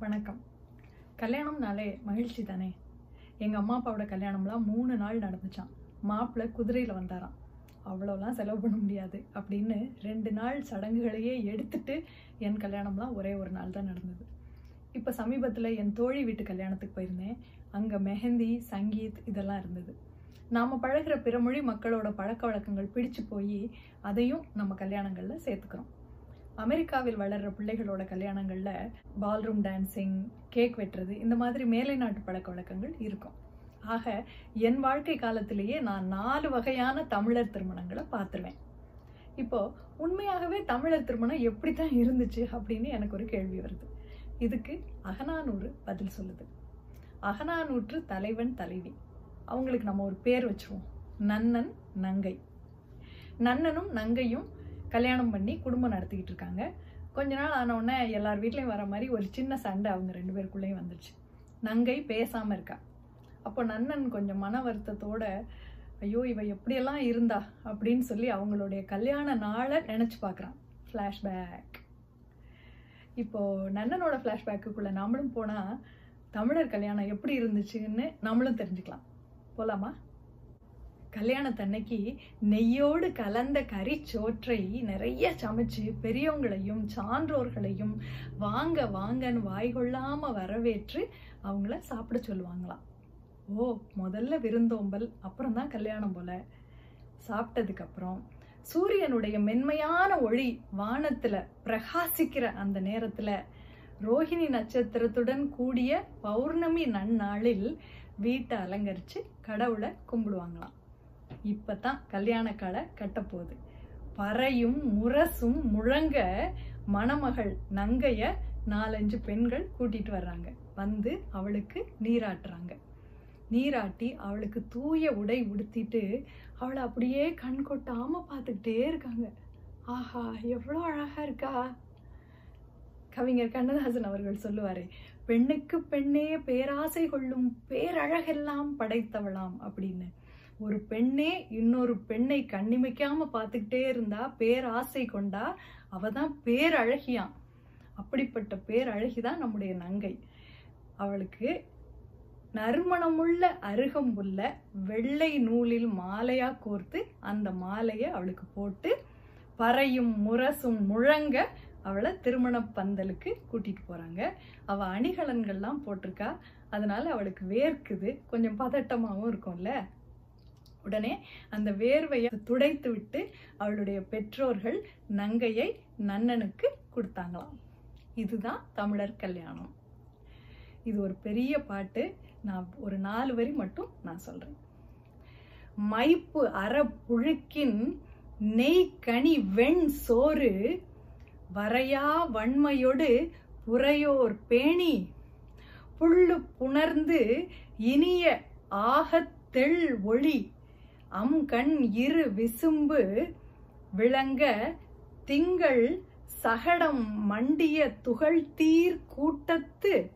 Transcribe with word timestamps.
வணக்கம். 0.00 0.40
கல்யாணம்னாலே 1.20 2.02
மகிழ்ச்சி 2.02 2.42
தானே? 2.42 2.68
எங்கள் 3.38 3.60
அம்மா 3.60 3.74
அப்பாவோட 3.78 4.04
கல்யாணம்லாம் 4.10 4.64
மூணு 4.64 4.96
நாள் 4.96 5.18
நடந்துச்சான் 5.18 5.72
மாப்பிள்ளை 6.00 6.52
குதிரையில் 6.52 6.94
வந்தாராம். 6.94 7.34
அவ்வளோலாம் 7.86 8.36
செலவு 8.40 8.58
பண்ண 8.58 8.76
முடியாது 8.76 9.24
அப்படின்னு 9.34 9.78
ரெண்டு 10.02 10.32
நாள் 10.32 10.62
சடங்குகளையே 10.70 11.42
எடுத்துட்டு 11.42 12.04
என் 12.38 12.56
கல்யாணம்லாம் 12.56 13.12
ஒரே 13.12 13.34
ஒரு 13.34 13.50
நாள் 13.50 13.70
தான் 13.70 13.84
நடந்தது. 13.84 14.24
இப்போ 14.92 15.12
சமீபத்தில் 15.12 15.76
என் 15.76 15.92
தோழி 15.92 16.24
வீட்டு 16.24 16.42
கல்யாணத்துக்கு 16.42 17.00
போயிருந்தேன். 17.00 17.36
அங்கே 17.70 17.96
மெஹந்தி 17.96 18.62
சங்கீத் 18.70 19.20
இதெல்லாம் 19.24 19.58
இருந்தது. 19.58 19.94
நாம் 20.48 20.82
பழகுற 20.82 21.22
பிறமொழி 21.22 21.60
மக்களோட 21.60 22.10
பழக்க 22.10 22.46
வழக்கங்கள் 22.46 22.92
பிடிச்சு 22.94 23.24
போய் 23.28 23.70
அதையும் 24.00 24.44
நம்ம 24.54 24.74
கல்யாணங்களில் 24.74 25.44
சேர்த்துக்கிறோம். 25.44 25.90
அமெரிக்காவில் 26.62 27.18
வளர்ற 27.18 27.48
பிள்ளைகளோட 27.58 28.02
கல்யாணங்களில் 28.04 28.90
பால்ரூம் 29.20 29.60
டான்சிங் 29.66 30.16
கேக் 30.48 30.78
வெட்டுறது 30.78 31.10
இந்த 31.10 31.34
மாதிரி 31.34 31.64
மேலை 31.64 31.96
நாட்டு 31.96 32.20
பழக்க 32.20 32.50
வழக்கங்கள் 32.50 32.94
இருக்கும். 32.98 33.36
ஆக 33.94 34.24
என் 34.54 34.80
வாழ்க்கை 34.80 35.16
காலத்திலேயே 35.16 35.80
நான் 35.80 36.06
நாலு 36.06 36.50
வகையான 36.50 37.04
தமிழர் 37.04 37.54
திருமணங்களை 37.54 38.04
பார்த்துருவேன். 38.12 38.58
இப்போ 39.36 39.72
உண்மையாகவே 39.96 40.64
தமிழர் 40.64 41.04
திருமணம் 41.04 41.46
எப்படி 41.50 41.72
தான் 41.72 41.94
இருந்துச்சு 42.02 42.42
அப்படின்னு 42.58 42.88
எனக்கு 42.88 43.16
ஒரு 43.16 43.24
கேள்வி 43.24 43.58
வருது. 43.58 43.86
இதுக்கு 44.38 44.84
அகநானூறு 45.02 45.74
பதில் 45.84 46.14
சொல்லுது. 46.20 46.44
அகநானூற்று 47.22 48.04
தலைவன் 48.06 48.54
தலைவி. 48.54 48.94
அவங்களுக்கு 49.44 49.86
நம்ம 49.86 50.04
ஒரு 50.04 50.18
பேர் 50.22 50.50
வச்சுருவோம். 50.50 50.86
நன்னன் 51.20 51.72
நங்கை. 51.94 52.40
நன்னனும் 53.38 53.90
நங்கையும் 53.94 54.46
கல்யாணம் 54.94 55.32
பண்ணி 55.34 55.54
குடும்பம் 55.66 55.94
நடத்திக்கிட்டு 55.94 56.32
இருக்காங்க 56.32 56.62
கொஞ்ச 57.16 57.30
நாள் 57.40 57.56
ஆனவுடனே 57.60 57.96
எல்லார் 58.18 58.42
வீட்லேயும் 58.42 58.72
வர 58.74 58.82
மாதிரி 58.92 59.06
ஒரு 59.16 59.26
சின்ன 59.36 59.56
சண்டை 59.64 59.88
அவங்க 59.94 60.12
ரெண்டு 60.18 60.34
பேருக்குள்ளேயும் 60.36 60.80
வந்துச்சு 60.80 61.12
நங்கை 61.68 61.96
பேசாமல் 62.10 62.54
இருக்கா. 62.56 62.76
அப்போ 63.46 63.60
நன்னன் 63.72 64.04
கொஞ்சம் 64.16 64.42
மன 64.44 64.60
வருத்தத்தோட 64.66 65.24
ஐயோ 66.04 66.20
இவ 66.32 66.40
எப்படியெல்லாம் 66.54 67.02
இருந்தா? 67.10 67.38
அப்படின்னு 67.70 68.04
சொல்லி 68.10 68.28
அவங்களுடைய 68.36 68.80
கல்யாண 68.94 69.34
நாளை 69.46 69.78
நினச்சி 69.92 70.18
பார்க்குறான். 70.24 70.56
ஃப்ளாஷ்பேக் 70.88 71.76
இப்போ 73.22 73.40
நன்னனோட 73.76 74.16
ஃப்ளாஷ்பேக்குக்குள்ளே 74.24 74.92
நாமளும் 75.00 75.34
போனால் 75.36 75.80
தமிழர் 76.36 76.74
கல்யாணம் 76.74 77.10
எப்படி 77.14 77.32
இருந்துச்சுன்னு 77.40 78.06
நம்மளும் 78.26 78.60
தெரிஞ்சுக்கலாம். 78.60 79.04
போகலாமா 79.56 79.90
கல்யாணத்தன்னைக்கு 81.18 81.98
நெய்யோடு 82.52 83.08
கலந்த 83.20 83.58
கறிச்சோற்றை 83.74 84.60
நிறைய 84.90 85.30
சமைச்சு 85.42 85.84
பெரியவங்களையும் 86.04 86.84
சான்றோர்களையும் 86.96 87.94
வாங்க 88.44 88.84
வாங்கன்னு 88.98 89.42
வாய்கொள்ளாமல் 89.50 90.36
வரவேற்று 90.38 91.02
அவங்கள 91.48 91.76
சாப்பிட 91.90 92.18
சொல்லுவாங்களாம். 92.28 92.84
ஓ 93.56 93.66
முதல்ல 94.00 94.40
விருந்தோம்பல் 94.46 95.06
அப்புறம் 95.26 95.56
தான் 95.58 95.74
கல்யாணம் 95.76 96.16
போல. 96.16 96.30
சாப்பிட்டதுக்கப்புறம் 97.28 98.18
சூரியனுடைய 98.72 99.36
மென்மையான 99.48 100.10
ஒளி 100.28 100.48
வானத்தில் 100.80 101.46
பிரகாசிக்கிற 101.66 102.46
அந்த 102.62 102.78
நேரத்தில் 102.88 103.34
ரோஹிணி 104.06 104.48
நட்சத்திரத்துடன் 104.56 105.44
கூடிய 105.56 106.00
பௌர்ணமி 106.26 106.84
நன்னாளில் 106.96 107.68
வீட்டை 108.24 108.56
அலங்கரித்து 108.64 109.18
கடவுளை 109.46 109.90
கும்பிடுவாங்களாம். 110.10 110.74
இப்பதான் 111.46 112.00
கல்யாண 112.10 112.54
கடை 112.54 112.82
கட்டப்போகுது. 112.98 113.56
பறையும் 114.18 114.80
முரசும் 115.02 115.62
முழங்க 115.62 116.18
மணமகள் 116.86 117.56
நங்கைய 117.74 118.34
நாலஞ்சு 118.68 119.20
பெண்கள் 119.24 119.68
கூட்டிட்டு 119.78 120.10
வர்றாங்க. 120.10 120.52
வந்து 120.74 121.20
அவளுக்கு 121.30 121.86
நீராட்டுறாங்க. 122.02 122.76
நீராட்டி 123.50 124.14
அவளுக்கு 124.14 124.66
தூய 124.68 125.10
உடை 125.10 125.44
உடுத்திட்டு 125.44 126.24
அவளை 126.58 126.82
அப்படியே 126.82 127.34
கண் 127.34 127.66
கொட்டாம 127.70 128.24
பார்த்துக்கிட்டே 128.30 128.86
இருக்காங்க. 128.86 129.30
ஆஹா 129.84 130.34
எவ்வளோ 130.42 130.78
அழகா 130.78 131.22
இருக்கா? 131.22 131.76
கவிஞர் 133.08 133.48
கண்ணதாசன் 133.48 134.04
அவர்கள் 134.04 134.34
சொல்லுவாரு 134.34 134.88
பெண்ணுக்கு 135.26 135.82
பெண்ணே 135.82 136.38
பேராசை 136.38 137.06
கொள்ளும் 137.06 137.56
பேரழகெல்லாம் 137.68 138.68
படைத்தவளாம் 138.78 139.56
அப்படின்னு. 139.60 140.08
ஒரு 140.60 140.78
பெண்ணே 140.92 141.46
இன்னொரு 141.50 141.98
பெண்ணை 141.98 142.38
கண்ணிமைக்காம 142.50 143.26
பார்த்துக்கிட்டே 143.32 143.88
இருந்தா 143.88 144.22
பேராசை 144.38 145.04
கொண்டா 145.04 145.44
அவ 145.88 146.10
தான் 146.10 146.32
பேரழகியான் 146.44 147.34
அப்படிப்பட்ட 147.94 148.54
பேரழகிதான் 148.68 149.36
நம்முடைய 149.36 149.74
நங்கை. 149.74 150.14
அவளுக்கு 150.96 151.64
நறுமணமுள்ள 152.54 153.42
அருகம்புல்ல 153.70 154.42
வெள்ளை 154.86 155.38
நூலில் 155.38 155.88
மாலையா 156.00 156.48
கோர்த்து 156.64 157.00
அந்த 157.20 157.50
மாலையை 157.50 158.08
அவளுக்கு 158.10 158.46
போட்டு 158.54 158.90
பறையும் 159.58 160.12
முரசும் 160.26 160.80
முழங்க 160.86 161.46
அவளை 161.82 162.10
திருமண 162.20 162.56
பந்தலுக்கு 162.76 163.30
கூட்டிட்டு 163.52 163.82
போறாங்க. 163.88 164.20
அவ 164.64 164.86
அணிகலன்கள்லாம் 164.96 165.82
போட்டிருக்கா. 165.86 166.30
அதனால 166.70 167.04
அவளுக்கு 167.10 167.44
வேர்க்குது. 167.46 168.10
கொஞ்சம் 168.26 168.58
பதட்டமாகவும் 168.60 169.30
இருக்கும்ல. 169.32 169.72
உடனே 170.88 171.12
அந்த 171.50 171.70
வேர்வையை 171.70 172.42
துடைத்து 172.44 172.90
விட்டு 172.90 173.20
அவளுடைய 173.56 174.00
பெற்றோர்கள் 174.00 174.78
நங்கையை 175.16 175.68
நன்னனுக்கு 176.06 176.68
கொடுத்தாங்களாம். 176.94 177.56
இதுதான் 178.14 178.62
தமிழர் 178.74 179.16
கல்யாணம். 179.16 179.74
இது 180.84 181.00
ஒரு 181.00 181.14
பெரிய 181.22 181.60
பாட்டு. 181.60 182.14
நான் 182.40 182.68
ஒரு 182.80 182.98
நாலு 182.98 183.34
வரி 183.34 183.50
மட்டும் 183.50 183.90
நான் 184.04 184.18
சொல்றேன். 184.18 184.56
மைப்பு 185.90 186.50
அற 186.52 186.90
புழுக்கின் 187.08 187.98
நெய் 188.38 188.98
கனி 189.00 189.38
வெண் 189.38 189.86
சோறு 189.88 190.82
வரையா 191.54 192.08
வன்மையொடு 192.34 193.30
புறையோர் 193.64 194.36
பேணி 194.48 195.08
புல்லு 196.00 196.44
புணர்ந்து 196.58 197.46
இனிய 197.78 198.42
ஆகத் 198.70 199.32
தெள் 199.50 199.98
ஒளி 200.02 200.52
அம் 201.08 201.44
கண் 201.44 201.76
இரு 201.92 202.24
விசும்பு 202.36 203.02
விளங்க 203.92 204.74
திங்கள் 205.24 206.02
சகடம் 206.42 207.04
மண்டிய 207.30 207.96
துகள்தீர் 208.04 208.98
கூட்டத்து. 209.06 210.10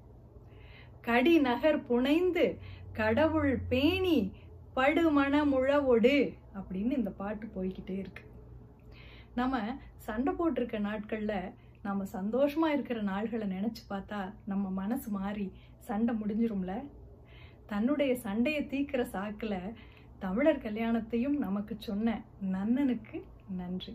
கடிநகர் 1.01 1.87
புனைந்து 1.87 2.59
கடவுள் 2.93 3.55
பேணி 3.69 4.33
படுமணமுழவொடு 4.77 6.17
அப்படின்னு 6.59 6.99
இந்த 7.01 7.11
பாட்டு 7.11 7.49
போய்கிட்டே 7.57 7.97
இருக்கு. 7.99 8.25
நம்ம 9.35 9.61
சண்டை 9.97 10.35
போட்டிருக்க 10.35 10.79
நாட்களில் 10.79 11.53
நம்ம 11.83 12.05
சந்தோஷமா 12.13 12.69
இருக்கிற 12.73 13.03
நாள்களை 13.03 13.49
நினைச்சு 13.57 13.85
பார்த்தா 13.91 14.21
நம்ம 14.45 14.69
மனசு 14.69 15.11
மாறி 15.11 15.53
சண்டை 15.79 16.15
முடிஞ்சிரும்ல? 16.15 16.75
தன்னுடைய 17.67 18.17
சண்டையை 18.17 18.63
தீக்கிற 18.63 19.03
சாக்கில் 19.13 19.59
தமிழர் 20.25 20.65
கல்யாணத்தையும் 20.65 21.37
நமக்கு 21.39 21.75
சொன்ன 21.79 22.09
நன்னனுக்கு 22.53 23.19
நன்றி. 23.57 23.95